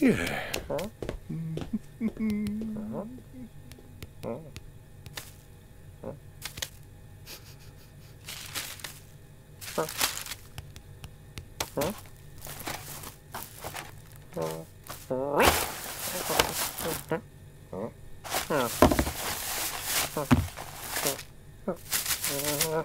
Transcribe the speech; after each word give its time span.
Yeah. 0.00 0.38
Huh? 21.66 22.84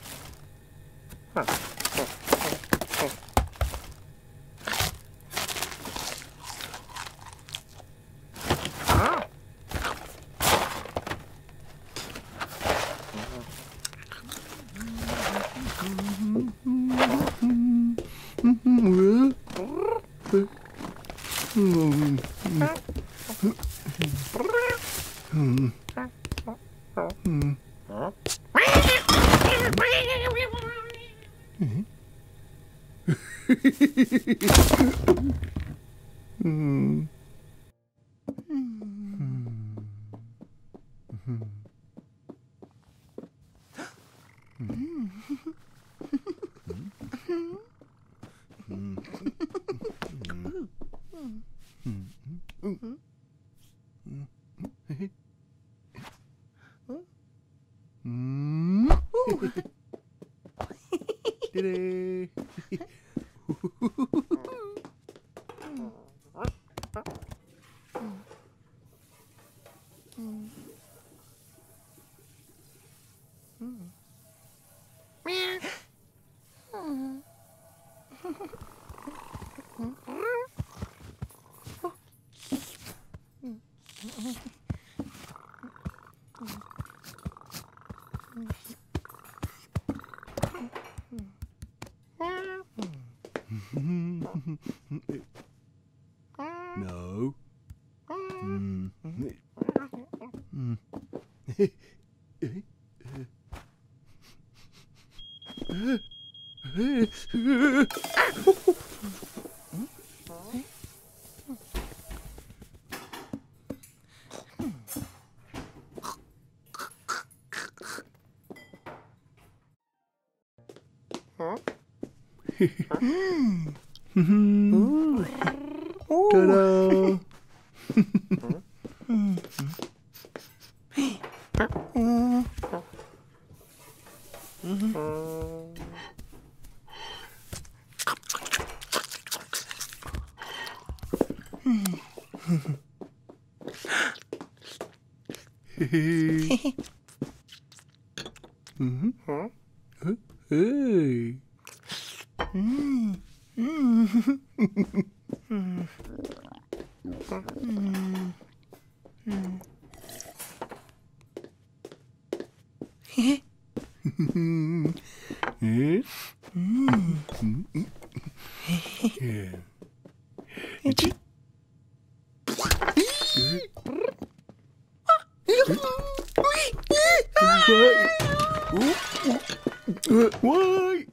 Huh. 1.33 1.45
Huh. 1.45 1.61
Huh. 26.95 27.09
hmm 27.25 27.41
mmm 36.43 37.07
Mm. 58.03 58.89
Did 61.53 61.65
it? 61.65 62.29
Mm. 70.19 70.49
Mm. 73.61 73.91
mm. 94.91 95.21
Huh? 121.37 121.57
Ta-da! 126.31 127.19
え 163.17 163.41
why? 180.41 181.05